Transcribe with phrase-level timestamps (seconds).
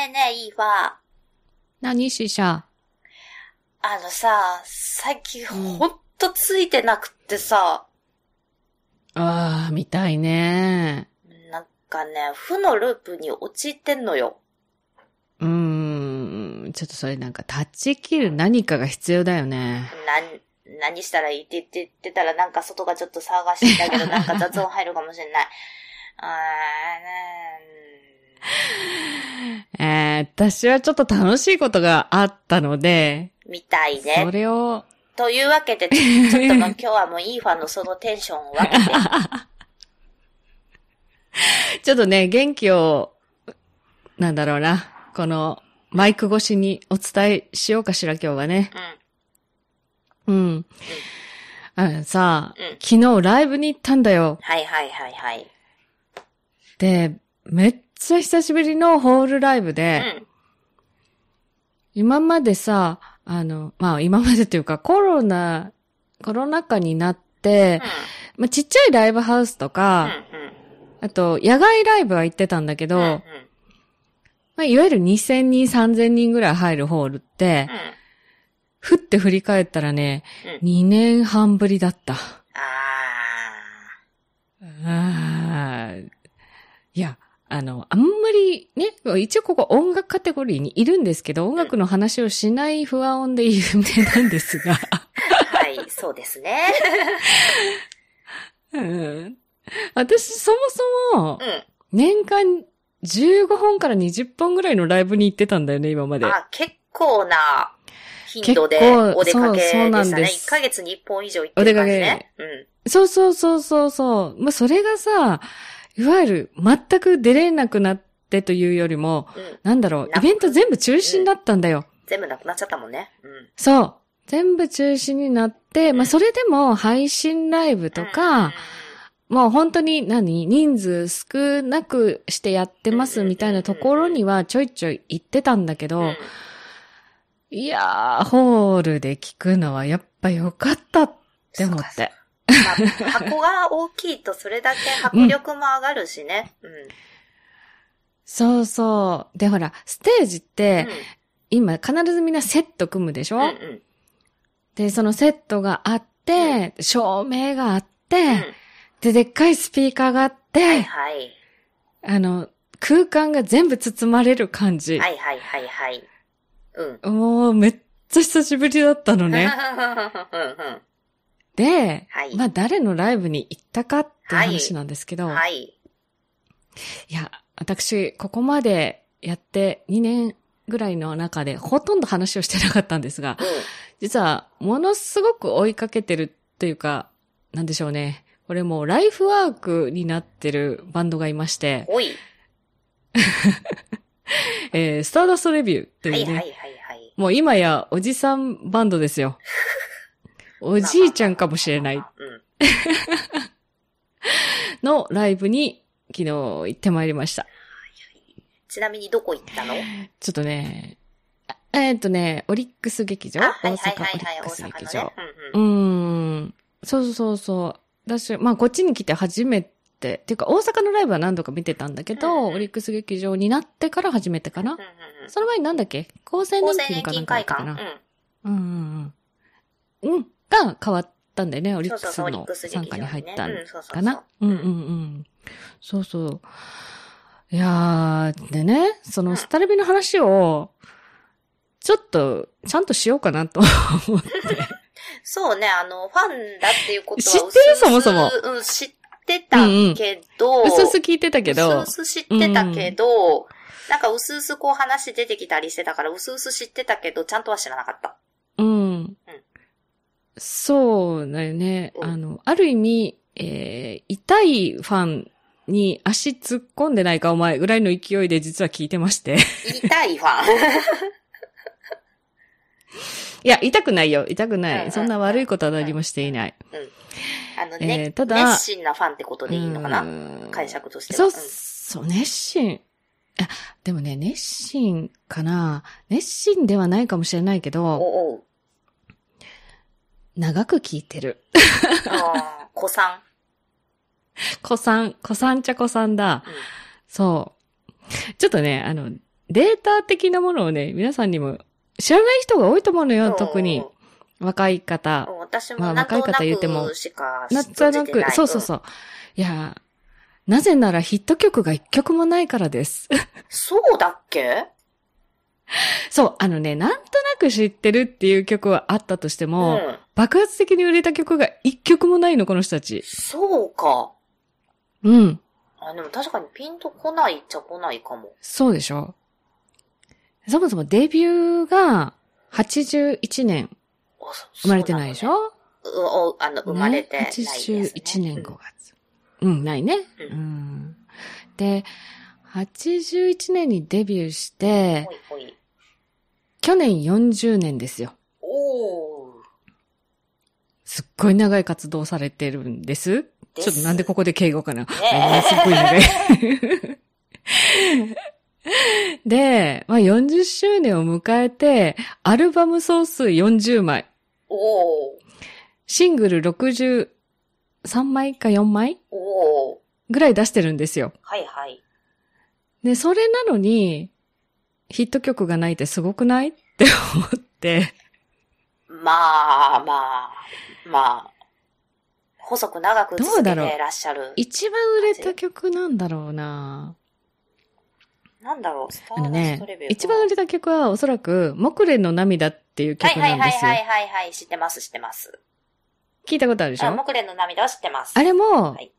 [0.00, 0.96] ねえねえ、いいわ。
[1.82, 2.10] 何？
[2.10, 2.64] ししゃ
[3.82, 7.84] あのさ、最近うんほんとついてなくってさ、
[9.12, 11.10] ああ、見たいね。
[11.50, 14.38] なんかね、負のループに陥ってんのよ。
[15.40, 15.48] うー
[16.68, 19.90] ん、ちょっとそれなんか断ち切る何かが必要だよね。
[20.06, 20.20] な
[20.76, 25.48] ん、何したらいいって言って言ってたらなんか外がちょっと騒がしいんだけど、 なんか雑音入るかもしれない。
[26.16, 27.50] あーね
[29.78, 34.30] えー、私はちょっと楽しいことがあったので、ーみたいそね。
[34.32, 34.84] れを、
[35.16, 36.02] というわけで、ちょっ
[36.48, 38.84] ともう 今日はもういいファンのそのテンションを分けて。
[41.82, 43.12] ちょっとね、元気を、
[44.18, 48.70] なんだろうな、このマイク越しにお伝えしようかしら、今日はね。
[50.26, 50.34] うん。
[50.34, 50.66] うん。
[51.76, 54.38] あのさ、うん昨日ライブに行ったんだよ。
[54.42, 55.46] はいはいはいはい。
[56.78, 57.12] で、
[57.44, 60.26] めっちゃ久しぶりのホールライブうで、ん。
[61.94, 65.72] 今までさ、あの、まあ今までというかコロナ、
[66.22, 67.82] コロナ禍になって、
[68.36, 69.70] まあちっちゃいライブハウスとうん。
[69.72, 70.12] か、
[71.00, 73.04] あと野外ライブは行ってたんだけど、うん。
[73.04, 73.20] うん。
[74.56, 77.68] まあ、いわゆる2000人、3000人ぐらい入るホールって、
[78.78, 80.22] ふって振り返ったらね、
[80.62, 80.68] うん。
[80.68, 82.14] 2年半ぶりだった。
[82.14, 82.16] あ
[84.84, 86.10] あー
[86.94, 87.16] いや、
[87.52, 94.78] あの、あんまりね、一応ここ音楽カテゴリーにいるんですけど、音楽の話をしない不和音で有名なんですが、ー。
[94.78, 96.72] はい、そうですね。
[98.72, 99.36] うん
[99.94, 100.58] 私そも
[101.12, 101.38] そもう
[101.92, 102.64] 年間
[103.02, 106.28] 15本から20本ぐらいのライブに行ってたんだよね、今までん。。
[106.28, 107.72] あ、結構な
[108.28, 108.78] 頻度で
[109.16, 110.22] お出かけでそうそうなんしたね。
[110.22, 112.32] です1ヶ月に1本以上行ってる感じね。
[112.38, 112.66] うん。
[112.86, 114.42] そうそうそうそうそう。
[114.42, 115.40] まあ、それがさ、
[115.96, 119.58] いわゆる全く出れなくなってというよりも、うん。
[119.62, 121.84] なんだろう、なイベント全部中止になったんだよ。
[122.06, 123.10] 全部なくなっちゃったもんね。
[123.22, 123.48] うん。
[123.56, 123.94] そう。
[124.26, 128.52] 全部中止になって、まあ、それでも配信ライブとか、
[129.28, 130.46] もう本当に何？
[130.46, 136.16] 人数少なくしてやってますみたいなところにはちょいちょい行ってたんだけど、うん、うん
[137.52, 141.12] いやー、ホールで聞くのはやっぱ良かったっ
[141.52, 142.12] て思って。
[142.50, 146.52] まあ、箱が大きいとそれだけ迫力も上がるしね。
[146.62, 146.70] うん。
[148.24, 149.38] そうそう。
[149.38, 150.88] で、ほら、ステージって、
[151.50, 153.42] 今必ずみんなセット組むでしょ、うん。
[153.42, 153.82] うんうん。
[154.74, 158.44] で、そのセットがあって、照明があって、うん
[159.00, 161.30] で、でっかいスピーカーがあって、はいはい。
[162.02, 164.98] あの、空間が全部包まれる感じ。
[164.98, 166.04] はいはいはいはい。
[167.02, 167.18] うん。
[167.18, 167.76] もう、めっ
[168.08, 169.50] ちゃ久しぶりだったのね。
[170.32, 170.80] う ん
[171.60, 175.34] で、はいまあ誰のライブに行ったかっていう話なんですけど、うん。
[175.34, 175.74] はい。
[177.08, 180.34] いや、私、ここまでやって2年
[180.68, 183.46] ぐらいの中でほとんど話をしてなかったんですが、うん。
[184.00, 187.10] 実は、ものすごく追いかけてるというか、
[187.52, 188.24] なんでしょうね。
[188.46, 192.16] これもうライフワークになってるバンドがいまして、おい。
[194.72, 197.12] えー、スターダストレビューというね、はいはいはいはい。
[197.16, 199.36] もう今やおじさんバンドですよ。
[200.60, 202.04] おじいちゃんかもしれないうん。
[204.82, 207.46] のライブに昨日行ってまいりました。
[208.68, 209.74] ちなみにどこ行ったの？
[210.20, 210.96] ちょっとね、
[211.48, 213.40] あえーっとね、オリックス劇場？
[213.42, 215.12] あ、はい大はい阪オリックス劇場ね。。
[215.54, 216.86] ううんう。
[216.86, 217.80] そうそうそう。
[218.06, 219.70] 私、まあこっちに来て初めて、
[220.22, 224.72] っていうか大阪のライブは何度か見てたんだけど、うんうんオリックス劇場になってから初めてかな。
[224.72, 226.08] うんうんうんその前になんだっけ？
[226.24, 227.74] 厚生年年金かなんかだったか館？
[227.84, 228.00] な。
[228.44, 229.14] うんうん
[230.04, 230.14] うん。
[230.14, 230.26] うん。
[230.64, 233.48] が変わったんだよね、オリックスの参加に入った
[233.88, 234.24] かな。
[234.40, 235.26] うんうんうん。
[235.80, 236.40] そうそう。
[237.52, 240.70] いやー、でね、そのスタルビの話を、
[241.80, 243.60] ちょっと、ちゃんとしようかなと
[244.06, 244.28] 思って。
[245.24, 247.76] そうね、あの、ファンだっていうことは知ってる？
[247.76, 248.90] そもそもうん、知っ
[249.26, 249.66] てた
[249.96, 253.48] けど、うすうす聞いてたけど、うすうす知ってたけど、
[253.88, 258.16] なんかうすうすこう話出てきたりしてたから、うすうす知ってたけど、ちゃんとは知らなかった。
[258.58, 259.16] うん。
[260.42, 261.92] そうだよね。
[261.96, 265.30] うんあの、ある意味、えー、痛いファン
[265.68, 269.36] に足突っ込んでないかお前ぐらいの勢いで実は聞いてまして。
[269.84, 270.46] 痛いファン。
[273.44, 274.26] いや、痛くないよ。
[274.28, 274.72] 痛くない。
[274.72, 276.54] うんうんうんそんな悪いことは何もしていない。
[277.58, 280.00] あのえね、ーただ熱心なファンってことでいいのかな？
[280.02, 281.16] うん解釈としては。
[281.18, 282.80] そう、んそう、熱心。
[283.38, 283.48] あ、
[283.84, 285.82] でもね、熱心かな？
[286.08, 288.42] 熱心ではないかもしれないけど、おおう。
[290.36, 291.42] 長く聞いてる。
[292.08, 293.20] あー子さ
[294.62, 296.36] 子さん、子さんちゃ子さんだ。
[296.36, 296.36] ん。
[296.36, 296.42] うん
[297.08, 297.54] そ
[298.08, 298.34] う。
[298.38, 299.10] ちょっとね、あの、
[299.48, 301.58] データ的なものをね、皆さんにも
[301.98, 303.84] 知らない人が多いと思うのよ、うん特に。
[304.38, 305.26] 若い方。
[305.28, 306.88] うん私まあもなんとな若い方言うても
[307.50, 308.82] なんとなく、そうそうそう。
[309.34, 309.76] いや、
[310.46, 313.08] なぜならヒット曲が一曲もないからです。
[313.48, 314.66] そうだっけ？
[316.10, 317.02] そう、あのね、なんとな
[317.38, 319.98] く知ってるっていう曲はあったとしてうも、ん。
[320.20, 323.02] 爆発的に売れた曲が一曲もないの、この人たち。
[323.06, 324.12] そうか。
[325.02, 325.40] うん。
[325.78, 328.30] あ、でも確かにピンとこないっちゃ来ないかも。
[328.42, 329.14] そうでしょ
[330.46, 332.12] そもそもデビューが
[332.52, 333.70] 81年
[334.56, 335.52] 生まれてないでしょ、う
[335.84, 337.80] おあの、生まれてないねです、ね。
[337.80, 338.94] 81年5月。
[339.40, 340.00] うん、ないね。
[340.18, 340.96] うんうん。
[341.56, 341.82] で、
[342.52, 345.08] 81年にデビューして。
[346.60, 348.12] 去年40年ですよ。
[348.42, 349.19] おー。
[350.92, 353.22] すっごい長い活動されてるんです。
[353.54, 354.82] ですちょっとなんでここで敬語かな？
[354.82, 356.00] ねえーすっごい長い。
[359.24, 364.06] で、まあ、40周年を迎えて、アルバム総数40枚、
[364.48, 365.20] おー。
[365.86, 367.08] シングル63
[368.04, 369.78] 枚か4枚おー。
[370.10, 371.12] ぐらい出してるんですよ。
[371.22, 371.80] はいはい。
[372.82, 374.10] で、それなのに、
[374.88, 376.48] ヒット曲がないってすごくない？
[376.48, 376.84] って
[377.14, 377.28] 思っ
[377.60, 377.94] て。
[379.02, 380.30] まあ、まあ、
[380.86, 381.30] まあ、
[382.38, 384.32] 細く長く続けどうだろうてらっしゃる。
[384.36, 386.96] 一番売れた曲なんだろうな
[388.42, 389.92] なんだろう、スタあのーダスねトレビュー。
[389.92, 393.70] 一番売れた曲はおそらく、木蓮の涙っていう曲はいはいはいなんですよ。
[393.70, 395.38] はいはいはい、知ってます知ってます。
[396.26, 396.86] 聞いたことあるでしょ？
[396.88, 398.12] あ、木蓮の涙は知ってます。
[398.16, 398.90] あれも、はい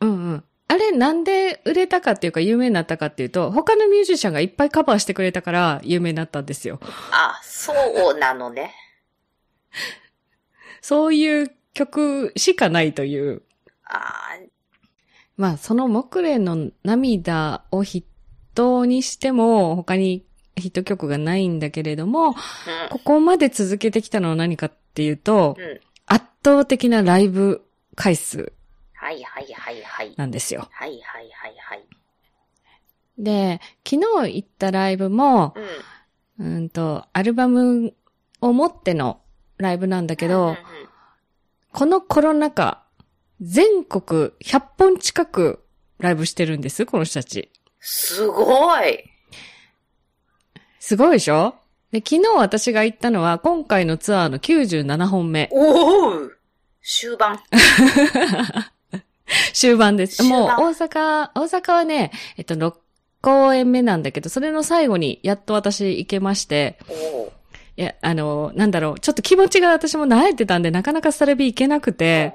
[0.00, 0.44] うんうん。
[0.68, 6.78] あれなんで売れたかっていうか有名になったかっていうと、他のミュージシャンがいっぱいカバーしてくれたから有名になったんですよ。
[7.10, 7.72] あ、そ
[8.12, 8.72] うなのね。
[10.80, 13.42] そういう曲しかないという。
[13.84, 14.36] あ
[15.36, 18.04] まあ、その木蓮の涙を筆
[18.54, 20.26] 頭にしても、他に
[20.56, 25.80] ヒット曲がないんだけれども、ーここまで続けてきたのは何かっていうとうん。、うん。
[26.06, 27.64] 圧倒的なライブ
[27.94, 28.52] 回数
[28.92, 30.14] はいはいはいはい。
[30.16, 30.68] なんですよ。
[30.70, 31.86] はいはいはいはい。
[33.18, 35.54] で、昨日行ったライブも、
[36.38, 36.56] うん。
[36.56, 37.94] うんと、アルバム
[38.40, 39.20] を持っての
[39.60, 40.56] ライブなんだけど、
[41.72, 42.82] このコロナ禍、
[43.40, 45.60] 全国100本近く
[45.98, 47.50] ライブしてるんです、この人たち。
[47.80, 49.04] すごい
[50.78, 51.54] すごいでしょ？
[51.92, 55.48] で、昨日私が行ったのは、今回のツアーの97本目。
[55.52, 56.30] おお
[56.82, 57.38] 終盤。
[59.52, 60.22] 終盤です。
[60.22, 62.74] もう大阪、大阪はね、えっと、6
[63.22, 67.32] 公演目なんだけど、それの最後にやっと私行けまして、おお
[67.80, 72.34] いや、あの、なんだろう、ちょっと気持ちが私も慣れてたんで、なかなかスタレビ行けなくて、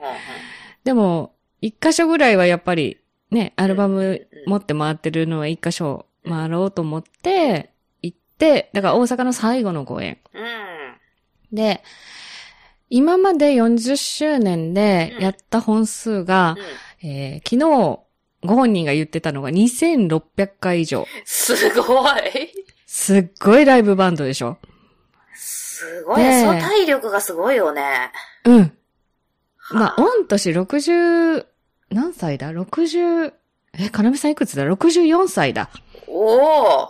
[0.84, 2.98] でも、一箇所ぐらいはやっぱり、
[3.30, 7.70] ね、アルバム持って回ってるのは一箇所回ろうと思って、
[8.02, 10.18] 行って、だから大阪の最後の公演。
[11.54, 11.84] で、
[12.90, 16.56] 今まで40周年でやった本数が、
[17.04, 18.00] えー昨日、
[18.42, 21.06] ご本人が言ってたのが2600回以上。
[21.24, 22.12] すごい。
[22.88, 24.58] すっごいライブバンドでしょ
[25.76, 26.20] すごい。
[26.20, 28.12] ねえその体力がすごいよね。
[28.46, 28.72] うん。
[29.72, 31.46] まあ、は御年60、
[31.90, 33.34] 何歳だ ?60、
[33.78, 35.70] え、かなめさんいくつだ ?64 歳だ。
[36.08, 36.90] おお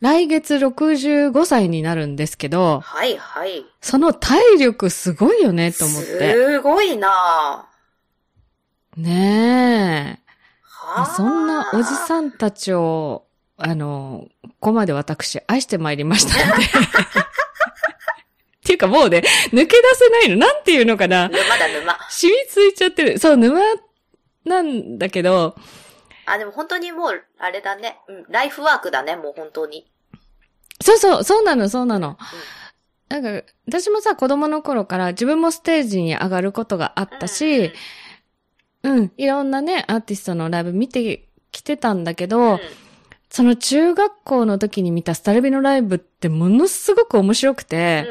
[0.00, 3.64] 来月65歳になるんですけど、はいはい。
[3.80, 6.34] その体力すごいよね、と思って。
[6.34, 7.68] すごいな
[8.96, 10.24] ねえ。
[10.62, 13.24] はあそんなおじさんたちを、
[13.56, 17.23] あの、ここまで私愛してまいりましたので。
[18.74, 20.36] いうかもうね、抜け出せないの。
[20.36, 21.28] なんていうのかな。
[21.28, 21.96] 沼だ沼。
[22.10, 23.18] 染みついちゃってる。
[23.18, 23.60] そう、沼
[24.44, 25.56] なんだけど、
[26.26, 27.98] あ、でも本当にもう、あれだね。
[28.08, 29.90] うん、ライフワークだね、もう本当に。
[30.80, 32.18] そうそう、そうなの、そうなの。
[33.08, 37.72] なんか、私もさ、子供の頃から自分もステージに上がることがあったし、
[38.82, 42.60] うん、いろんなね、アーティストのライブ見てきてたんだけど、うん、うん
[43.34, 48.06] その中学校の時に見たスタルビのライブってものすごく面白くて、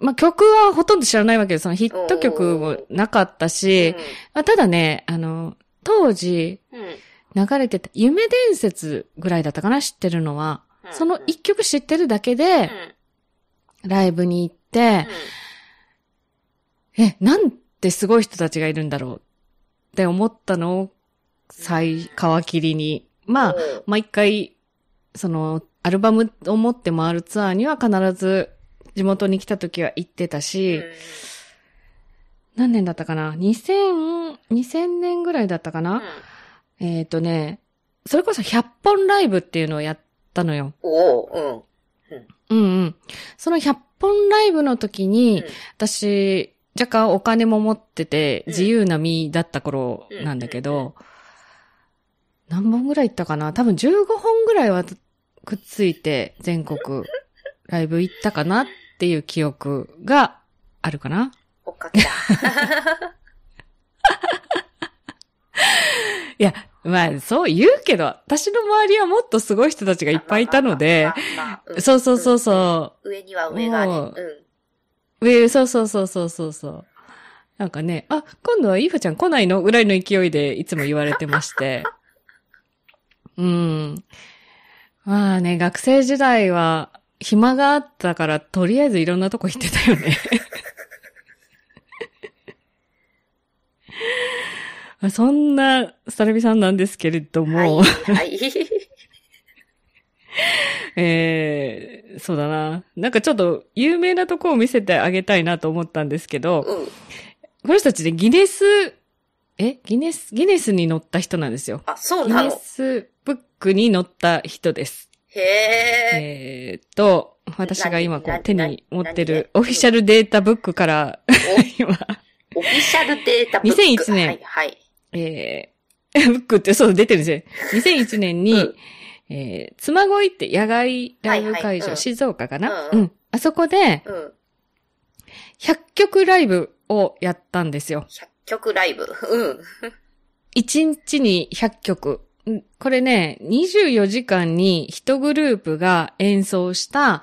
[0.00, 1.62] まあ曲はほとんど知らないわけです。
[1.62, 3.94] そのヒット曲もなかったし、
[4.34, 6.60] まあ、ただね、あの、当時。
[7.34, 10.62] 流れてた夢伝説ぐらいだったかな、知ってるのは。
[10.64, 12.70] うんその一曲知ってるだけで、
[13.84, 15.06] ライブに行って、
[16.98, 19.20] え、なんてすごい人たちがいるんだろうっ
[19.94, 20.92] て思ったのを、
[21.50, 22.10] 最、皮
[22.46, 23.06] 切りに。
[23.26, 24.56] まあ、毎回、
[25.14, 28.50] その、アルバムを持って回るツアーには必ず
[29.00, 30.82] 地元に来た時は行ってたし、
[32.54, 36.02] 何年だったかな ?2000、2000年ぐらいだったかな、
[36.80, 37.60] えっ、とね、
[38.04, 39.98] それこそ100本ライブっていうのをやっ
[40.34, 40.74] たのよ。
[40.82, 41.64] おお
[42.10, 42.24] うん。
[42.50, 42.58] うん。
[42.58, 42.94] うん。
[43.38, 45.48] その100本ライブの時に、うん。
[45.76, 48.52] 私、若干お金も持ってて、うん。
[48.52, 50.94] 自由な身だった頃なんだけど、
[52.50, 53.54] 何本ぐらい行ったかな？
[53.54, 54.84] 多分15本ぐらいは
[55.46, 57.04] くっついて全国
[57.64, 58.66] ライブ行ったかなっ
[59.00, 60.36] ていう記憶が
[60.82, 61.32] あるかな？
[61.64, 62.08] 追っかけだ。
[66.38, 66.54] いや、
[66.84, 71.10] まあそう言うけど、私の周りはもっとすごい人たちがいっぱいいたので
[71.78, 73.08] そうそうそうそう。
[73.08, 73.92] 上には上がね。
[73.92, 74.12] うん
[75.22, 76.86] 上、そうそうそうそうそうそう。
[77.58, 81.84] なんかね、あ、今度はイーファちゃん来ないのぐらいの勢いでいつも言われてまして。
[83.36, 84.04] うん。
[85.04, 90.16] まあね、学生時代は暇があったから、とりあえずいろんなとこ行ってたよね。
[95.00, 97.90] ま あそんな、スタルビさんなんですけれども、はい。
[98.14, 98.40] はい。
[100.96, 102.84] えー、そうだな。
[102.96, 106.86] なんかちょっと有名なとこを見せてあげたいなと思ったんですけど、うん。
[106.86, 106.92] こ
[107.64, 108.64] の人たちでギネス、
[109.58, 109.78] え？
[109.84, 111.82] ギネス、ギネスに載った人なんですよ。
[111.84, 115.09] あ、そうギネなのスブックに載った人です。
[115.30, 116.10] へえ。
[116.14, 121.20] えーっと、私が今こ何う手に持ってる何オフィシャルデータブックから、
[121.78, 121.90] 今、
[122.56, 123.82] オフィシャルデータブック。
[123.82, 124.40] 2001年はい。
[124.42, 124.78] はい。
[125.12, 127.82] えー、ブックってそう出てるんですよ。
[127.82, 128.74] 2001年に、うん
[129.30, 134.32] えー、妻恋って野外ライブ会場、はいはいうん静岡かな、ううんん、あそこで、うん。
[135.60, 138.06] 100曲ライブをやったんですよ。
[138.10, 139.04] 100曲ライブ。
[139.04, 139.60] うん。
[140.56, 142.22] 1日に100曲。
[142.50, 147.22] んこれね、24時間に1グループが演奏した、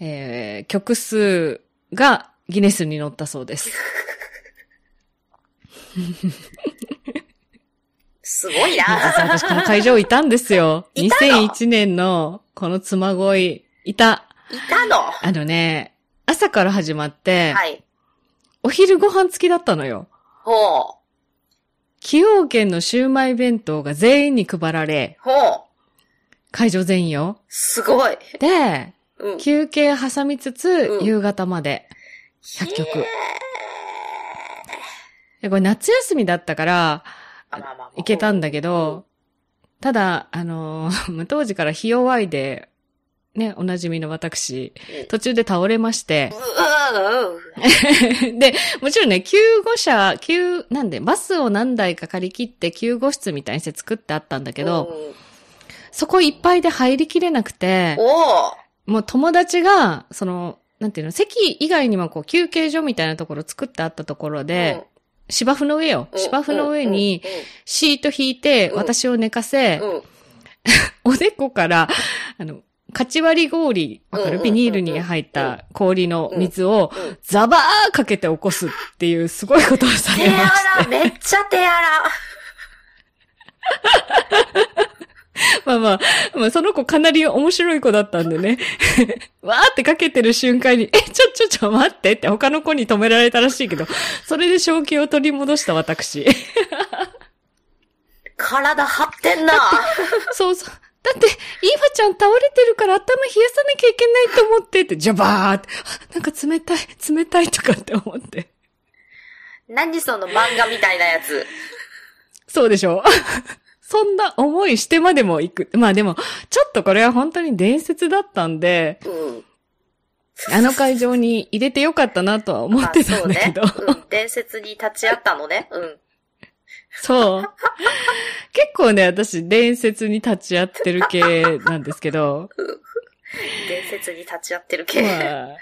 [0.00, 1.60] えー曲数
[1.94, 3.70] がギネスに載ったそうです。
[8.22, 8.84] すごいな。
[8.84, 10.86] 実は私この会場いたんですよ。
[10.94, 14.26] いたの？2001年のこの妻恋、いた。
[14.50, 14.96] いたの？
[15.22, 15.94] あのね、
[16.26, 17.82] 朝から始まって、はい。
[18.62, 20.08] お昼ご飯付きだったのよ。
[20.44, 20.97] ほう。
[22.00, 25.34] 崎陽軒のシウマイ弁当が全員に配られ、ほう。
[26.50, 27.38] 会場全員よ。
[27.48, 28.16] すごい。
[28.40, 29.38] で、うん。
[29.38, 31.88] 休憩挟みつつ、うん夕方まで。
[32.42, 33.04] 100曲
[35.42, 37.04] これ夏休みだったから、
[37.96, 39.04] 行けたんだけど、
[39.80, 42.67] ただ、あのー、 当時からひ弱いで、
[43.38, 45.06] ね、おなじみの私、うん。
[45.06, 46.32] 途中で倒れまして。
[48.38, 55.14] で、もちろんね、救護車、救、なんで、バスを何台か借り切って救護室みたいにして作ってあったんだけど、うん。
[55.92, 57.96] そこいっぱいで入りきれなくて、
[58.86, 64.84] もう友達が、その、なんていうの、席以外にもこう休憩所みたいなところ作ってあったところで、
[65.30, 66.08] 芝生の上よ。
[66.12, 66.18] うん。
[66.18, 67.22] 芝生の上に、
[67.64, 68.76] シート引いて、うん。
[68.76, 69.80] 私を寝かせ、
[71.04, 71.88] おでこから、
[72.38, 72.60] あの、
[72.98, 74.40] カチ割り氷、わかる？
[74.40, 76.90] ビニールに入った氷の水を
[77.22, 80.56] ザバーかけて起こすっていうすごいことをさ手れまして。
[80.80, 81.78] 荒、めっちゃ手荒。
[85.64, 86.00] まあまあ、
[86.34, 88.58] まあその子かなり面白い子だったんでね。
[89.42, 93.86] わーってかけてる瞬間に、え、ちょちょちょ待ってって他の子に止められたらしいけど、
[94.26, 96.26] それで正気を取り戻した私。
[98.36, 99.52] 体張ってんな。
[100.32, 100.70] そうそう。
[101.14, 105.68] だって、イーファちゃん倒れてるから頭冷やさなきゃいけないと思ってって、ジャバーって、
[106.12, 106.78] あなんか冷たい、
[107.14, 108.48] 冷たいとかって思って。
[109.68, 111.46] 何その漫画みたいなやつ。
[112.46, 113.02] そうでしょ？
[113.82, 115.70] そんな思いしてまでも行く。
[115.74, 116.14] まあでも、
[116.50, 119.44] ちょっとこれは本当に伝説だったんで、うん。
[120.54, 123.62] あの会場に入れてよかったなとは思ってたんだけど。
[123.62, 123.72] ね。
[123.88, 124.04] うん。
[124.08, 125.68] 伝説に立ち会ったのね。
[125.70, 125.98] うん。
[127.02, 127.42] そう。
[128.52, 132.48] 結構ね、私、伝説に立ち会ってる系なんですけど、
[133.68, 135.02] 伝説に立ち会ってる系。
[135.02, 135.56] まあ、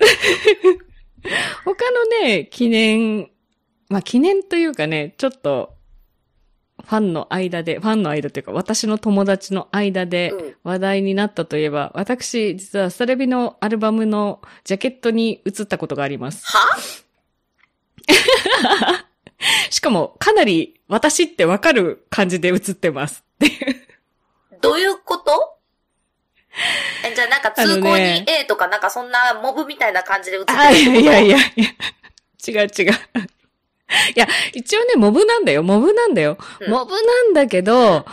[1.64, 3.30] 他のね、記念、
[3.88, 5.74] まあ記念というかね、ちょっと、
[6.84, 16.44] ファンの間で、ファンの間というか、私の友達の間でうん話題になったといえば、私、実はスタレビのアルバムのジャケットに映ったことがあります。
[16.46, 16.62] は？
[19.72, 23.24] しかも、かなり私ってわかる感じで映ってます。
[24.60, 25.56] どういうこと？
[27.10, 31.38] え、じゃあなんか通行にね A とかなんかそんなモブみたいな感じで映ってるあ、いやいやいや。
[31.38, 32.62] やいや。
[32.62, 32.92] 違う違う。
[34.14, 35.62] いや、一応ね、モブなんだよ。
[35.62, 36.36] モブなんだよ。
[36.60, 38.04] うんモブなんだけど、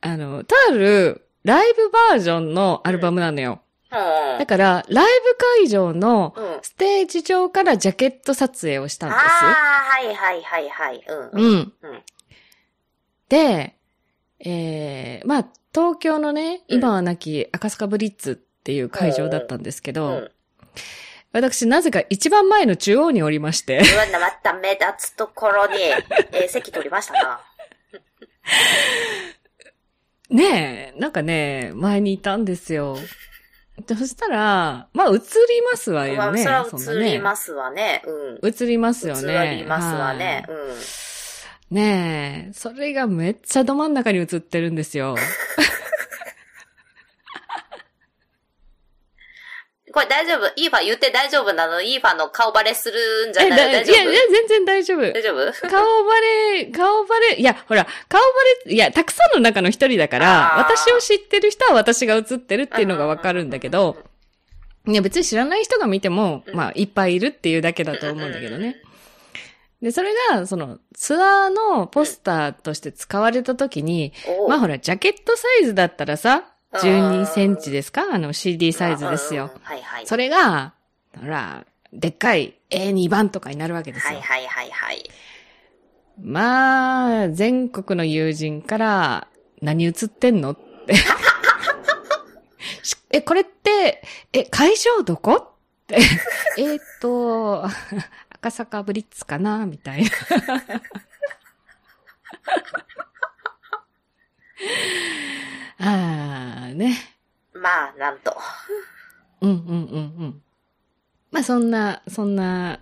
[0.00, 3.60] あの、とあるライブバージョンのアルバムなのよ。
[3.92, 4.38] うん。
[4.38, 6.58] だから、ライブ会場のうん。
[6.62, 9.34] ステージ上からジャケット撮影をしたんああ、です。
[9.34, 11.04] はいはいはいはい。
[11.06, 11.30] うん。
[11.30, 11.72] うん。
[11.82, 12.02] うん
[13.28, 13.76] で、
[14.38, 20.30] えー、まあ、東京のね、今はなき赤坂ブリッツっていう会場だったんですけど、うん。
[21.32, 27.40] 私なぜか一番前の中央におりまして、うわ、また目立つところに、えー 席取りましたな。
[30.30, 32.96] ねえ、なんかね、前にいたんですよ。
[33.86, 35.18] でそしたら、まあ、映り
[35.70, 36.42] ますわよまあ、ね。
[36.42, 38.02] それは映りますわね。
[38.42, 38.48] うん。
[38.48, 39.52] 映りますよね。
[39.52, 40.44] 映りますわね。
[40.48, 40.76] はいうん。
[41.70, 45.16] ねえ、それがめっちゃど真ん中に映ってるんですよ。
[49.96, 50.52] これ大丈夫？
[50.56, 51.80] イーファ言って大丈夫なの？
[51.80, 53.58] イーファの顔バレするんじゃえ、ない？
[53.58, 55.00] だいや、大丈夫全然大丈夫。
[55.00, 55.68] 大丈夫？
[55.70, 58.26] 顔バレ、顔バレ、いや、ほら、顔バ
[58.66, 63.96] レ、いや、たくさんの中の一人だから、私を知ってる人は私が映ってるっていうのがわかるんだけど、
[64.86, 66.54] いや、別に知らない人が見ても、うん。
[66.54, 68.76] まあ、いっぱいいるっていうだけだと思うんだけどね。。
[69.80, 74.12] で、それが、その、ツアーのポスターとして使われた時に、
[74.44, 76.42] おまあほら、ジャケットサイズだったらさ、うん
[76.74, 78.06] 12センチですか？
[78.12, 79.50] あの CD サイズですよ。
[79.62, 80.06] はいはい。
[80.06, 80.74] それが、
[81.18, 84.14] ほら、でっかい A2 番とかになるわけですよ。
[84.14, 85.10] はいはいはいはい。
[86.20, 89.28] まあ、全国の友人から、
[89.62, 90.52] 何映ってんの？
[90.52, 90.94] って。
[92.82, 95.34] し え、これって、え、会場どこ？
[95.34, 95.48] っ
[95.86, 95.98] て。
[96.58, 97.64] えーっと、
[98.30, 99.64] 赤坂ブリッツかな？
[99.66, 100.10] みたいな。
[105.78, 106.96] ああ、ね。
[107.54, 108.36] まあ、なんと。
[109.42, 109.74] うんうんうんう
[110.26, 110.42] ん。
[111.30, 112.80] まあそんな、そんな、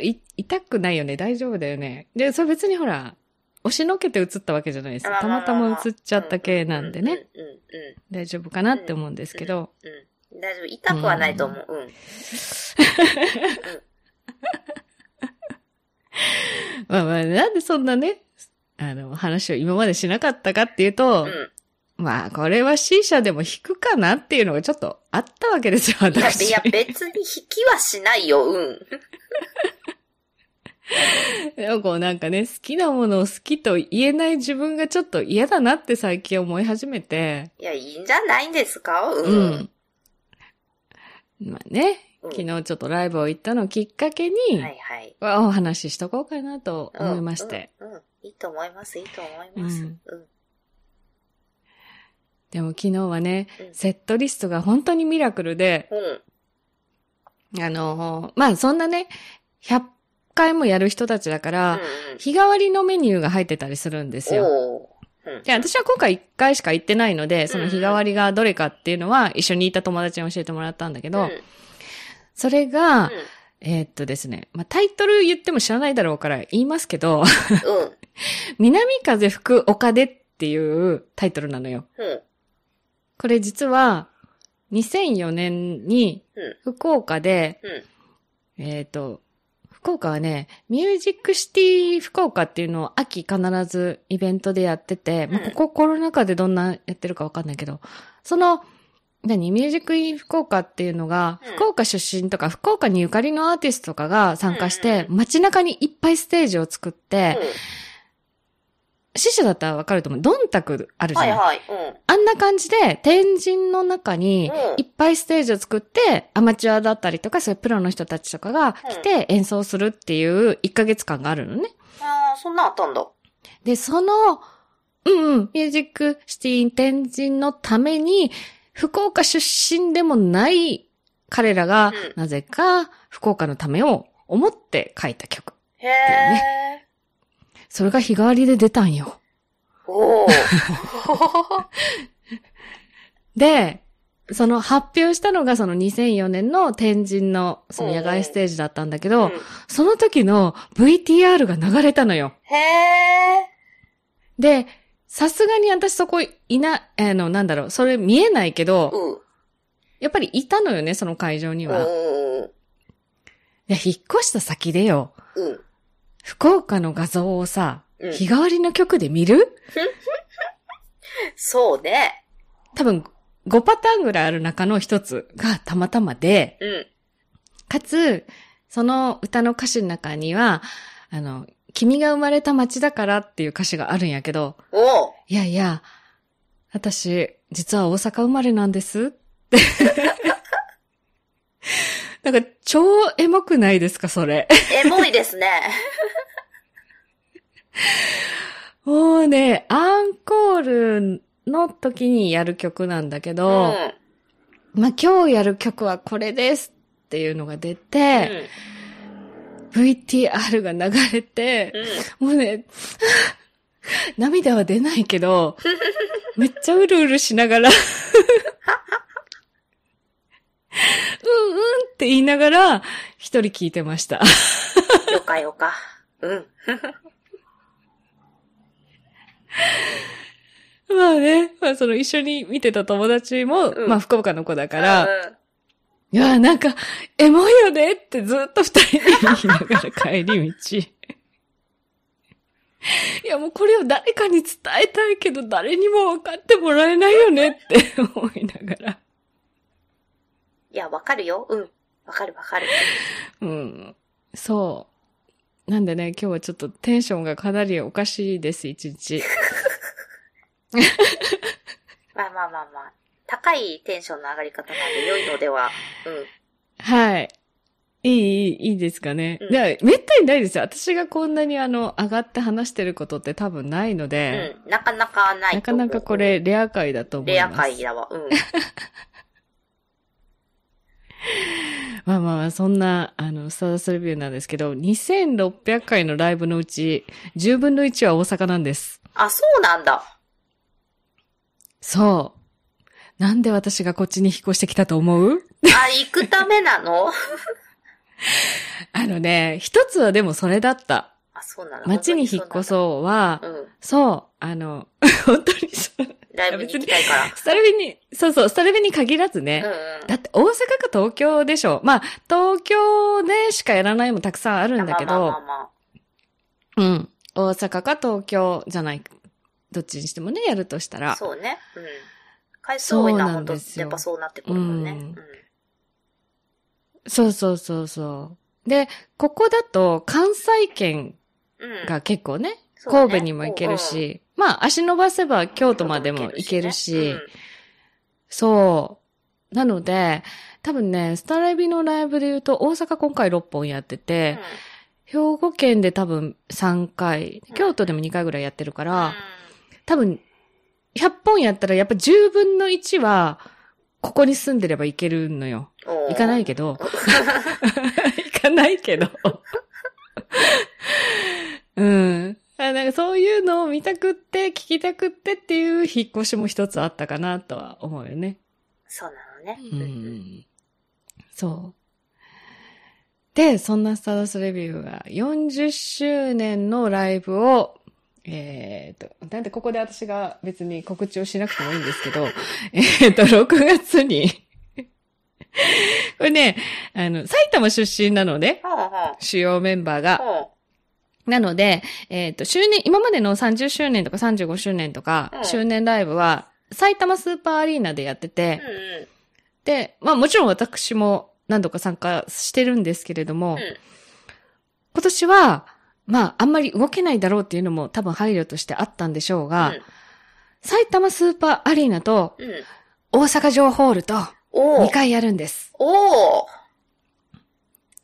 [0.00, 1.16] い、痛くないよね。
[1.16, 2.06] 大丈夫だよね。
[2.14, 3.16] で、それ別にほら、
[3.64, 5.14] 押しのけて映ったわけじゃないですよ。
[5.20, 7.26] たまたま映っちゃった系なんでね。
[8.12, 9.70] 大丈夫かなって思うんですけど。
[9.82, 10.36] うん。
[10.36, 10.40] うん。
[10.40, 10.66] 大丈夫。
[10.66, 11.66] 痛くはないと思う。
[11.68, 11.90] うん。
[16.86, 18.22] まあまあ、なんでそんなね、
[18.76, 21.50] あの、話を今までしなかったかっていうと、うん。
[21.96, 26.48] まあ、これは C 社でも弾くかなっていうのがちょっとあったわけですよ、いや、私。
[26.48, 28.44] いや、別に引きはしないよ。
[28.44, 28.80] うん。
[31.56, 39.22] でもこうなんかね、好きなものを好きと言えない自分がちょっと嫌だなって最近思い始めて、いや、いいんじゃないんですかう。
[39.22, 39.70] うんん。
[41.40, 45.16] まあね、うん昨日ちょっとライブを行ったのをきっかけに、はいはい。
[45.20, 47.70] お話ししとこうかなと思いまして。
[47.78, 47.92] うん。
[47.92, 48.02] うん。
[48.22, 48.98] いいと思います。
[48.98, 49.82] いいと思います。
[49.84, 50.26] ううんん。
[52.50, 55.88] でも昨日はね、うんセットリストが本当にミラクルで、
[57.54, 57.62] うん。
[57.62, 59.08] あの、まあそんなね、
[59.62, 59.82] 100
[60.34, 61.76] 回もやる人たちだから、う
[62.14, 64.88] ん日替わりのメニューが入ってたりするんですよ。
[65.44, 71.30] で、私は今回1回しか行ってないので、その日替わりがどれかっていうのは一緒にいた友達に教えてもらったんだけど、うん
[72.36, 73.10] それが、う
[73.62, 77.22] えーっとですね、まあ、タイトル言っても知らないだろうから言いますけど、ん。
[77.22, 77.26] うん。
[78.58, 81.86] 南風吹く丘でっていうタイトルなのよ。
[83.16, 83.22] うん。
[83.22, 84.08] これ実は、
[84.72, 86.74] 2004年にうん。
[86.74, 87.60] 福岡で、
[88.58, 88.64] うん。
[88.64, 89.20] えーっと、
[89.70, 97.80] 福岡はね、ミュージックシティ福岡っていうのを秋必ずイベントでやってて、まあ、うんここコロナ禍でどんなやってるかわかんないけど、
[98.24, 98.64] その、
[99.22, 107.38] 何ミュージックイン福岡っていうのが、うん福岡出身とか福岡にゆかりのアーティストとかが参加して、うん街中にいっぱいステージを作って、
[109.16, 110.22] 死者だったらわかると思う。
[110.22, 111.60] ドンタクあるじゃない、はいはい。
[111.68, 111.96] うん。
[112.06, 121.70] あんな感じで、天神の中にうんいっぱいステージを作って、アマチュアだったりとか、そういうプロの人たちとかが来て演奏するっていう1ヶ月間があるのね。
[122.00, 123.06] ああ、そんなんあったんだ。
[123.64, 124.40] で、その、
[125.04, 128.30] うんうん、ミュージックシティ天神のために、
[128.72, 130.86] 福岡出身でもない
[131.28, 135.54] 彼らがうん、なぜか福岡のためを思って書いた曲。
[135.76, 136.85] へえ。
[137.76, 139.20] それが日替わりで出たんよ。
[139.86, 140.26] おお。
[143.36, 143.82] で、
[144.32, 149.32] その発表したのがその2004年の天神のその野外ステージだったんだけど、うん
[149.68, 152.32] その時の VTR が流れたのよ。
[152.44, 153.50] へえ。
[154.38, 154.66] で、
[155.06, 159.18] さすがに私そこいな、あの、なんだろう、それ見えないけど、うん。
[160.00, 161.80] やっぱりいたのよね、その会場には。
[161.80, 161.86] いう
[162.40, 162.50] ん。
[163.66, 163.78] や、引っ
[164.10, 165.60] 越した先でよ、うん。
[166.26, 169.56] 福岡の画像をさ、うん日替わりの曲で見る？
[171.36, 172.24] そうね。
[172.74, 173.04] 多分、
[173.46, 176.86] 5パターンぐらいある中の一つがたまたまで、うん。
[177.68, 178.26] かつ、
[178.68, 180.62] その歌の歌詞の中には、
[181.10, 185.14] あの、君が生まれた街だからっていう歌詞があるんやけど、おお。
[185.28, 185.82] いやいや、
[186.72, 189.10] 私、実は大阪生まれなんですっ
[189.48, 189.56] て。
[192.32, 192.82] なんか、超
[193.18, 194.48] エモくないですか、それ？
[194.84, 195.48] エモいですね。
[198.84, 203.94] もうね、アンコの時にやる曲なんだけうど、ん。
[204.74, 206.72] まあ、今日やる曲はこれです
[207.04, 208.48] っていうのが出て、
[209.72, 211.72] VTR が流れて、
[212.20, 212.28] うん。
[212.28, 212.64] もうね、
[214.18, 215.56] 涙は出ないけど、
[216.36, 217.70] めっちゃうるうるしながら、
[221.24, 221.58] うんうん
[221.92, 222.82] って言いながら、
[223.16, 224.20] 一人聞いてました。
[225.12, 225.74] よかよか。
[226.20, 226.46] うん。
[230.96, 235.36] まあね、まあその一緒に見てた友達も、うんまあ福岡の子だから、うん
[236.12, 236.74] いや、なんか、
[237.18, 240.78] エモいよねってずっと二人で言いながら帰り道。
[243.24, 248.98] いや、もうこれを誰かに伝えたいけど、誰にも分かってもらえないよねって思いながら。
[250.76, 251.46] いや、わかるよ。
[251.48, 251.70] うん。
[252.04, 252.66] わかるわかる。
[253.40, 253.96] うん。
[254.34, 254.86] そ
[255.66, 255.70] う。
[255.70, 259.22] なんでね、今日はちょっとテンションがかなりおかしいです、一日。
[262.14, 262.92] まあまあまあまあ。
[263.26, 265.70] 高いテンションの上がり方なんで良いのでは。
[266.04, 266.26] うん。
[266.78, 267.28] はい。
[268.02, 269.38] いい、いい、いいですかね。
[269.40, 270.64] うんでめったにないですよ。
[270.64, 274.70] 私がこんなにあの、上がって話してることって多分ないので、うん。
[274.70, 277.48] なかなかないなかなかこれ、レア回だと思います。
[277.48, 278.08] レア回だわ。
[278.10, 278.28] うん。
[282.04, 287.04] まあまあまあ、そんな、あの、スターダストレビューなんですけど、2600回のライブのうち、
[287.36, 289.00] 10分の1は大阪なんです。
[289.14, 290.18] あ、そうなんだ。
[291.80, 293.22] そう。
[293.22, 295.42] なんで私がこっちに引っ越してきたと思う？
[295.64, 297.10] あ、行くためなの？
[298.92, 301.14] あのね、一つはでもそれだった。
[301.32, 303.46] あ、そうなの街に引っ越そうは、う。
[303.46, 303.66] うん。
[303.80, 304.88] そう、あの、
[305.26, 306.15] 本当にそう。
[306.36, 307.36] ライブに行きたいから。
[307.36, 309.62] スタルビに、そうそう、スタルビに限らずね。
[309.64, 309.70] うん
[310.02, 310.06] うん。
[310.06, 310.54] だって大阪か
[310.92, 311.80] 東京でしょ。
[311.84, 315.70] まあ、東京でしかやらないもたくさんあるんだけどまあまあまあ、
[316.76, 317.08] まうん。
[317.34, 319.02] 大阪か東京じゃない、
[319.72, 321.00] どっちにしてもね、やるとしたあ。
[321.00, 321.16] ら。
[321.16, 321.58] そうね。
[321.74, 321.84] うん。
[322.62, 324.90] 回数多いな、そうな本当んですよやっぱそうなってくるもんね。
[324.90, 325.16] うんうん。
[327.08, 328.68] そうそうそうそう。
[328.68, 331.14] で、ここだと関西圏
[331.58, 331.86] うん。
[331.86, 337.22] が結構ね、そうね神戸にも行けるし、まあ足伸ばせば京都までも行けるし、うん
[338.28, 339.00] そ
[339.52, 339.54] う。
[339.54, 340.22] なので、
[340.62, 344.38] 多分ね、スタラビのライブで言うと大阪今回6本やってて、
[345.04, 349.14] 兵庫県で多分3回、京都でも2回ぐらいやってるから、
[349.86, 350.20] 多分
[350.96, 353.38] 100本やったらやっぱ10分の1は、
[354.00, 355.70] ここに住んでれば行けるのよ。
[355.86, 355.94] うん。
[356.08, 356.76] 行かないけけど。
[356.78, 359.08] 行かないけど。
[362.86, 368.36] かそういうのを見たくって、聞きたくってっていう引っ越しも一つあったかなとは思うよね。
[368.88, 369.10] そう
[369.44, 369.58] なのね。
[369.72, 370.46] うん。
[371.34, 371.74] そう。
[373.34, 377.78] で、そんなスターダストレビューが40周年のライブを、
[378.24, 382.26] えっ、と、なんでここで私が別に告知をしなくてもいいんですけど、
[382.72, 384.30] えっと、6月に、
[386.18, 386.56] これね、
[386.94, 389.16] あの、埼玉出身なのね、ほうほう。
[389.20, 390.16] 主要メンバーが。
[390.16, 390.55] ほ
[391.26, 399.08] なので、えっ、と、周年、今までの30周年とか35周年とかう、ん周年ライブは、埼玉スーパーアリーナでやっててう。、うんうん。
[399.64, 403.76] で、まあもちろん私も何度か参加してるんですけれども、うん
[404.94, 405.66] 今年は、
[406.06, 409.74] まああんまり動けないだろうっていうのも多分配慮としてあったんでしょうが、
[410.62, 412.38] 埼玉スーパーアリーナと。
[413.12, 414.14] 大阪城ホールと
[414.52, 415.72] おー2回やるんです。
[415.78, 416.46] おー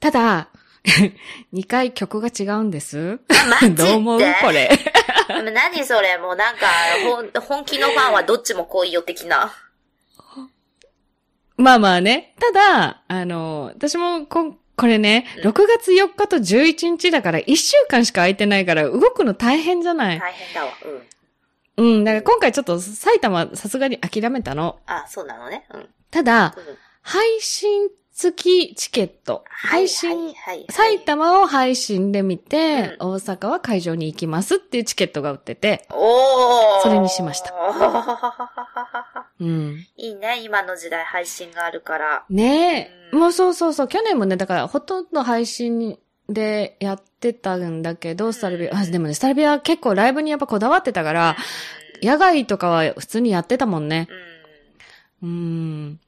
[0.00, 0.48] ただ、
[1.54, 3.20] 2回曲が違うんです？
[3.48, 3.82] マジで？
[3.84, 4.20] どう思う？
[4.42, 4.68] これ。
[5.52, 6.18] 何それ？
[6.18, 6.66] もうなんか、
[7.40, 9.52] 本気のファンはどっちも来いよ的な。
[11.56, 12.34] まあまあね。
[12.40, 20.18] ただ、あの、私もこ、これね、うん6月4日と11日だから1週間しか空いてないから動くの大変じゃない？
[20.18, 20.72] 大変だわ。
[21.76, 21.94] うん。
[21.96, 22.04] うん。
[22.04, 24.80] だから今回ちょっと埼玉さすがに諦めたの。
[24.86, 25.66] あ、そうなのね。
[25.72, 25.88] うん。
[26.10, 26.64] ただ、うん
[27.04, 29.44] 配信付きチケット。
[29.50, 30.34] 配信、
[30.70, 37.54] 埼玉を配信で見て、大阪は会場に行きますっていうチケットが売ってて、おーそれにしましたた。
[39.40, 39.86] うん。
[39.96, 42.24] いいね、今の時代配信があるから。
[42.28, 45.98] ねえ、うんもうそうそうそう、去年もね、だからほとんど配信
[46.28, 51.36] でやってたんだけど、スタルビア、あ、でもね、スタルビアは結構ライブにやっぱこだわってたから、
[52.02, 54.08] 野外とかは普通にやってたもんね。
[55.22, 56.00] うん。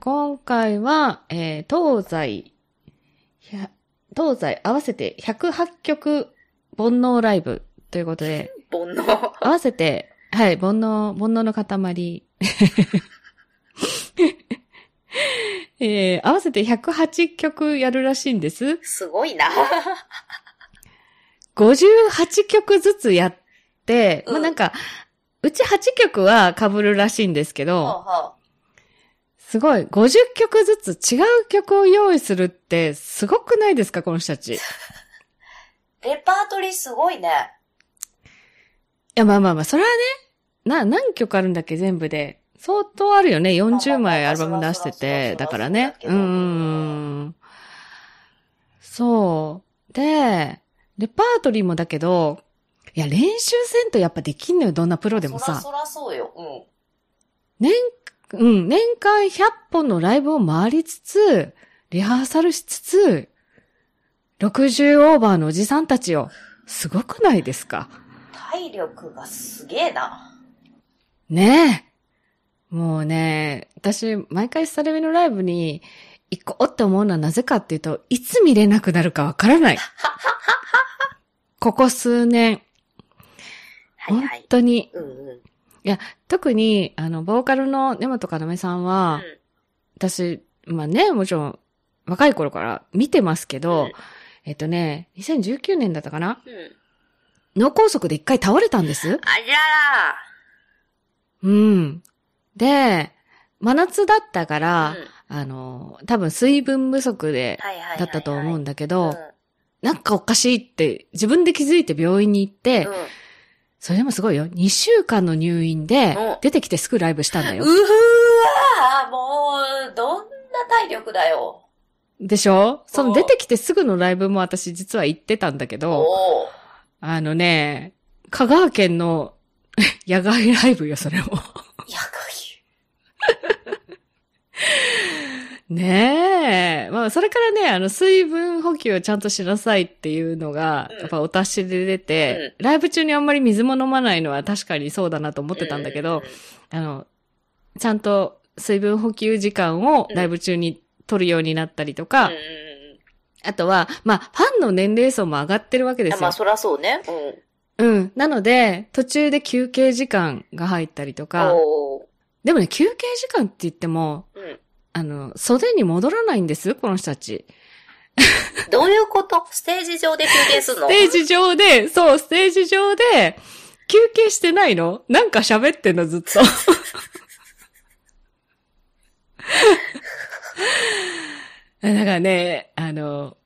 [0.00, 2.52] 今回は、えー東西、
[4.16, 6.34] 東西合わせて108曲
[6.76, 9.30] 煩悩ライブということで、煩悩。
[9.40, 12.24] 合わせて、はい、煩悩、煩悩の塊。
[15.78, 18.80] えー合わせて108曲やるらしいんです。
[18.82, 19.48] すごいな。
[21.54, 23.36] 58曲ずつやっ
[23.86, 24.72] て、うんまあなんか、
[25.42, 28.34] うち8曲は被るらしいんですけほうど、ほ
[29.48, 34.58] すごい、50曲ずつ違う曲を用意するって、すごくないですか、この人たち。
[36.02, 37.52] レパートリーすごいね。
[39.14, 39.94] や、まあまあまあ、それはね、
[40.64, 42.40] な、何曲あるんだっけ、全部で。
[42.58, 43.50] 相当あるよね。
[43.50, 45.36] 40枚アルバム出してて。
[45.36, 45.94] だからね。
[46.02, 47.34] うーん。
[48.80, 49.92] そう。
[49.92, 50.60] で、
[50.96, 52.40] レパートリーもだけど、
[52.94, 55.46] いや、練習せんとやっぱできんのよ、どんなプロでもさ。
[55.46, 56.32] そらそらそうよ。
[56.34, 56.62] うん。
[57.60, 57.72] 年、
[58.38, 61.54] うん、年間100本のライブを回りつつ、
[61.90, 63.28] リハーサルしつつ、
[64.40, 66.30] 60オーバーのおじさんたちよ。
[66.66, 67.88] すごくないですか？
[68.50, 70.32] 体力がすげえな。
[71.28, 71.84] ね
[72.70, 72.74] え。
[72.74, 75.82] もうね、私、毎回スタレミのライブに
[76.30, 79.78] 行こうって思うのはなぜかっていうと、いつ見れなくなるかわからない。
[81.60, 82.62] ここ数年、
[84.06, 84.46] 本はいはい。
[84.48, 84.90] 当に。
[84.92, 85.40] うんうん。
[85.84, 89.44] いや、特に、あの、ボーカルの根本かなめさんは、うん
[89.96, 91.58] 私、まあね、もちろん、
[92.06, 93.92] 若い頃から見てますけど、うん
[94.44, 97.62] えっとね、2019年だったかなうん。
[97.62, 99.08] 脳梗塞で一回倒れたんです。
[99.08, 99.56] ありゃ
[101.42, 102.02] うん。
[102.56, 103.12] で、
[103.60, 107.58] 真夏だったかーら、うんあの、多分水分不足で。
[107.98, 109.14] だったと思うんだだけど、
[109.80, 112.94] なんかおかしいって自分で気づいて病院に行って、うん。
[113.84, 114.46] それでもすごいよ。
[114.46, 117.64] 2週間の入院でうん、出てきてすぐライブしたんだよ。
[117.64, 119.58] うふわーも
[119.92, 120.24] う、どんな
[120.70, 121.66] 体力だよ。
[122.18, 122.82] でしょ？
[122.86, 126.06] そのうん出てきてすぐのライブも私実は行ってたんだけど、
[127.02, 127.92] あのね、
[128.30, 129.34] 香川県の
[130.08, 131.24] 野外ライブよ、それも。
[131.26, 132.24] やか
[135.68, 136.23] ね
[136.86, 136.90] え。
[136.90, 146.22] まあ、それからね、あの、水分補給をちゃんとしなさいっていうのが、うんやっぱお達しで出て、ライブ中にあんまり水も飲まないのは確かにそうだなと思ってたんだけど、
[146.70, 147.06] あの、
[147.78, 152.64] ちゃんと水分補給時間をライブ中に取るようになったりとか、うんうんうん
[153.44, 156.32] あとは、まあ、ファンの年齢層も上がってるわけですよまあ、。
[156.32, 157.02] そらそうね。
[157.78, 157.86] うん。
[157.86, 158.12] うん。
[158.16, 161.52] なので、途中で休憩時間が入ったりとか、
[162.42, 164.58] でもね、休憩時間って言っても、うん。
[164.94, 167.44] あの、袖に戻らないんです、この人たち。
[168.70, 169.44] どういうこと？
[169.50, 170.88] ステージ上で休憩するの？
[170.88, 173.36] ステージ上で、そう、ステージ上で、
[173.88, 175.02] 休憩してないの？
[175.08, 176.40] なんか喋ってんの、ずっと。
[181.82, 183.36] だからね、あの、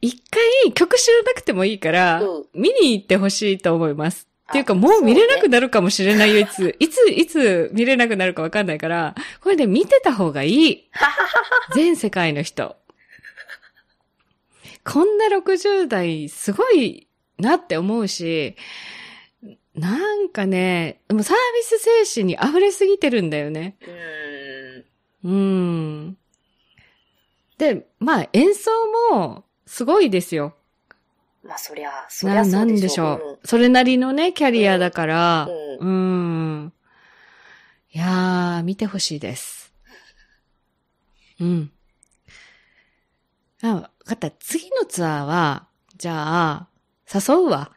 [0.00, 4.28] 一回曲知らなくてもいいから、うん見に行ってほしいと思います。
[4.48, 6.76] あっていうか、もう見れなくなるかもしれないよ、いつ。
[6.78, 10.90] いつ、いつ見れなくなるかわかんないから、これで見てた方がいい。
[11.74, 12.76] 全世界の人。
[14.84, 18.54] こんな60代、すごいなって思うし、
[19.74, 23.76] なんかね、もうサービス精神に溢れすぎてるんだよね。
[25.24, 25.32] うーん。
[25.32, 25.36] う
[26.10, 26.16] ん。
[27.58, 28.70] で、まあ演奏
[29.12, 30.54] もすごいですよ。
[31.46, 32.58] まあ、そりゃ、そりな、ゃそうでしょ。
[32.58, 33.46] なんでしょう。
[33.46, 35.48] それなりのね、キャリアだから、
[35.80, 36.72] ううん。
[37.92, 39.72] いやー、見てほしいです。
[41.40, 41.70] うん。
[43.62, 44.30] あ、わかった。
[44.32, 46.68] 次のツアーは、じゃあ、
[47.12, 47.72] 誘うわ。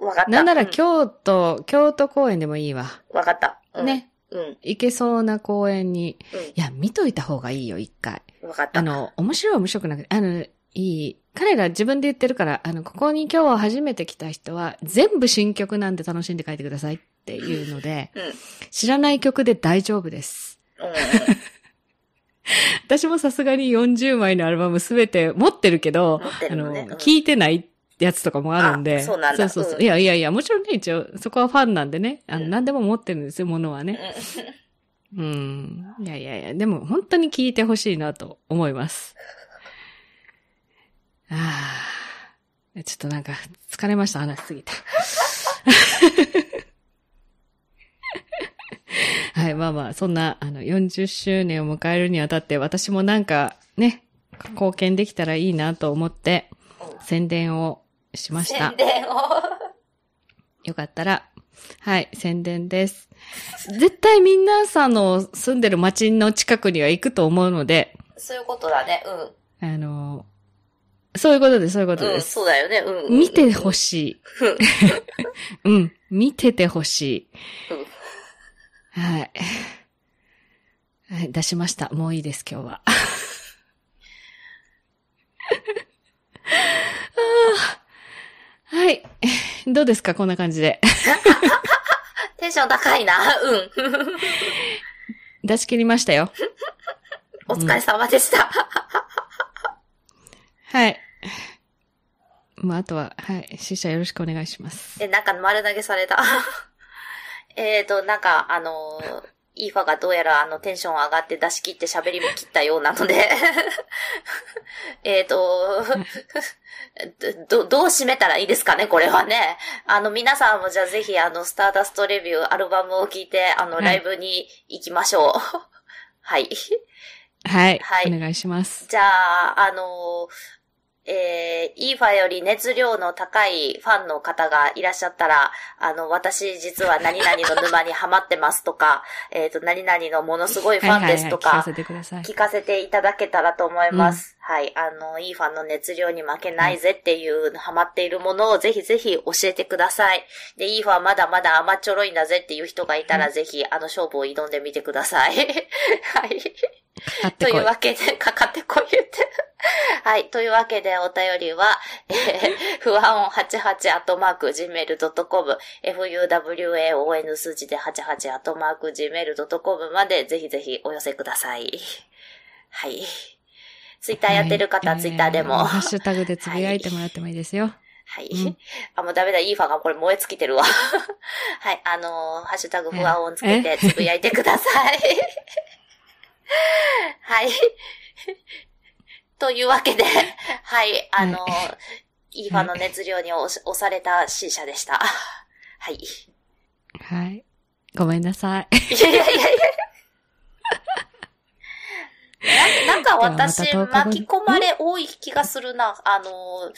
[0.00, 0.06] うん。
[0.08, 0.30] わかった。
[0.30, 0.70] なんなら日。
[0.70, 2.86] 京都、京都公演でもいいわ。
[3.12, 3.60] わかった。
[3.74, 3.84] うん。
[3.86, 4.10] ね。
[4.30, 4.58] うん。
[4.62, 6.18] 行けそうな公演に。
[6.54, 8.22] いや、見といた方がいいよ、一回。
[8.42, 8.48] うん。
[8.50, 8.78] わかった。
[8.78, 10.44] あの、面白い面白くなくて、あの、
[10.74, 11.16] いい。
[11.34, 18.22] 彼ら自分で言ってるから、あの、ここに今日初めて来た人は、全部新曲なんで楽しんで書いてくださいっていうので、うん。
[18.70, 20.60] 知らない曲で大丈夫です。
[20.78, 20.94] うんうん。
[22.86, 26.70] 私もさすがに40枚のアルバムすべて持ってるけど、持ってあの。
[26.70, 28.98] うん聞いてないやつとかもあるんで。
[28.98, 29.78] あそうなんだそうそうそう。
[29.78, 33.98] うんいやいやいや、もちろんね、一応、そこはファンなんでね、あの、うん何でも持ってるんですよ、ものはね。
[35.16, 35.94] うん。
[36.00, 39.14] いやいやいや、でも本当に聞いてほしいなと思います。
[41.30, 41.34] あ
[42.76, 42.82] あ。
[42.84, 43.32] ちょっとなんか、
[43.70, 44.72] 疲れました、話しすぎて。
[49.34, 54.04] はい、まあまあ、そんな、あの、40周年を迎えるにあたって、私もなんか、ね、
[54.50, 56.50] 貢献できたらいいなと思って、
[57.02, 57.82] 宣伝を
[58.14, 58.76] しました宣。
[58.76, 59.14] 伝を。
[60.64, 61.28] よかったら、
[61.80, 63.08] はい、宣伝です。
[63.78, 69.02] 絶対みんなさんの住んでる町の近くには行くと思うので、そういうことだね。
[69.60, 70.26] あの、
[71.16, 72.10] そういうことです、そういうことうん。
[72.10, 72.32] うん、です。
[72.32, 72.78] そうだよね。
[72.78, 73.18] うん。
[73.18, 74.10] 見てほししい。
[74.10, 74.20] い。
[75.64, 77.28] うん、見ててほしい。
[77.70, 78.00] うん
[78.92, 79.30] はい。
[81.10, 81.90] はい、出しました。
[81.90, 82.82] もういいです、今日は。
[88.64, 89.02] はい。
[89.66, 90.80] どうですかこんな感じで。
[92.36, 93.14] テンション高いな。
[93.40, 93.70] うん。
[95.44, 96.32] 出し切りましたよ。
[97.48, 98.50] お疲れ様でした。
[100.72, 101.00] はい。
[102.56, 103.58] まあ、あとは、はい。
[103.58, 105.02] 死者よろしくお願いします。
[105.02, 106.22] え、なんか丸投げされた。
[107.56, 113.28] えーと、なんか、あのー、イーファがどうやらあのテンション上がって出し切って喋りも切ったようなので、
[115.02, 115.84] えーと、
[117.48, 119.58] ど、どう締めたらいいですかね、これはね。
[119.86, 125.32] あの、皆さんもじゃあぜひあの、スターダストレビュー、アルバムを聴いて、あの、はいライブに行きましょう。
[126.22, 126.48] はい。
[127.44, 127.78] はい。
[127.80, 128.86] はいお願いします。
[128.88, 130.28] じゃあ、あの
[131.06, 142.22] えー、イーファより熱量の高いファンの方がいらっしゃったら、あの、私実は何々の沼にハマってますとか、 えっと、何々のものすごいファンですとか聞か、せてください。
[142.22, 144.36] 聞かせていただけたらと思います。
[144.40, 144.72] はい。
[144.76, 150.26] あの、いいファンの熱量に負けないぜっていう、ハマっているものをぜひぜひ教えてください。
[150.56, 155.34] で、いいファンまだまだ甘っちょろいんだぜっていう人がいたら、ぜひ、あの、勝負を挑んでみてください。
[156.14, 156.79] はい。
[157.22, 157.52] 買ってこい。
[157.52, 159.28] というわけで、かかってこい言って。
[160.04, 160.30] はい。
[160.30, 171.78] というわけで、お便りは、えー、不安音88アットマーク gmail.com、fuwaon 数字で88アットマーク gmail.com まで、ぜひぜひお寄せください。
[172.70, 173.02] はい。
[174.00, 175.54] ツイッターやってる方はツイッターでも。
[175.54, 177.74] はいえハッシュタグでつぶやいてもらってもいいですよ。
[178.06, 178.28] はい。
[178.32, 178.56] うん
[178.96, 180.64] あ、もうダメだ、イーファがこれ燃え尽きてるわ。
[180.64, 181.80] はい。
[181.84, 184.98] あのーハッシュタグ不安音つけてえつぶやいてください。
[187.22, 187.50] はい。
[189.38, 190.04] というわけで、
[190.64, 191.08] はい。
[191.12, 191.76] あのー
[192.32, 194.94] イーファの熱量に押された C 社でした。
[195.80, 195.94] はい。
[195.94, 195.98] い
[197.02, 197.44] はい。
[197.96, 198.68] ごめんなさい。
[198.70, 199.50] やいやいやいや。
[202.86, 206.00] ななんか私、ではまた10日後に巻き込まれ多い気がするな。
[206.04, 206.72] あの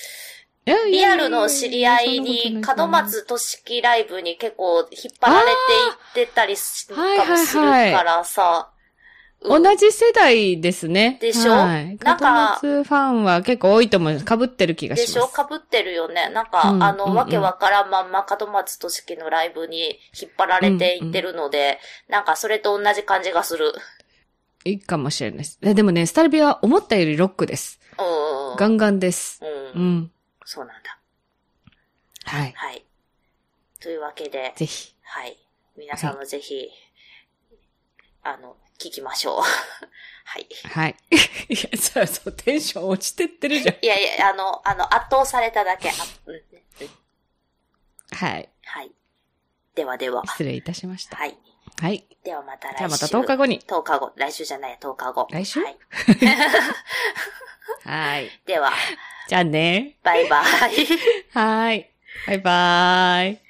[0.65, 5.47] リやアルの知り合いに、門松俊樹ライブに結構引っ張られ
[6.15, 8.71] ていってたりするかもしからさ。
[9.45, 11.19] うん同じ世代ですね。
[11.21, 11.53] でしょ？
[11.53, 11.97] はい。
[11.99, 14.19] なんかファンは結構多いと思う。
[14.19, 15.15] 被ってる気がします。
[15.15, 15.27] でしょ？
[15.27, 16.29] 被ってるよね。
[16.31, 23.73] なんか、うんあの、うんうんわけわからんまんま門松俊樹のライブに引っ張られていってるので、なんかそれと同じ感じがする。
[24.65, 25.59] いいかもしれないです。
[25.63, 27.81] えでもね、スタルビは思ったよりロックです。
[27.99, 28.57] うん。
[28.57, 29.41] ガンガンです。
[29.75, 29.83] うん。
[29.83, 30.11] うん。
[30.45, 30.99] そうなんだ。
[32.25, 32.53] はい。
[32.55, 32.85] はい。
[33.81, 34.95] というわけで、ぜひ。
[35.03, 35.37] はい。
[35.77, 36.69] 皆さんもぜひ、
[38.23, 39.41] あの、聞きましょう。
[40.25, 40.49] はい。
[40.65, 40.97] はい。
[41.49, 43.77] いや、そうそう、テンション落ちてってるじゃん。
[43.81, 45.91] いやいや、あの、あの、圧倒されただけ。
[45.91, 45.93] あ
[46.27, 46.43] うんうん
[48.15, 48.49] はい。
[48.65, 48.91] はい。
[49.75, 50.23] ではでは。
[50.27, 51.17] 失礼いたしました。
[51.17, 51.37] はい。
[51.81, 52.07] はい。
[52.23, 52.77] ではまた来週。
[52.79, 53.61] じゃあまた10日後に。
[53.61, 54.13] 10日後。
[54.17, 55.29] 来週じゃない、10日後。
[55.31, 55.61] 来週？
[55.65, 55.79] はい。
[57.85, 58.31] はい。
[58.47, 58.73] では、
[59.29, 59.97] じゃあね。
[60.03, 60.45] バイバイ。
[61.33, 61.91] はい。
[62.27, 63.42] バイバーイ。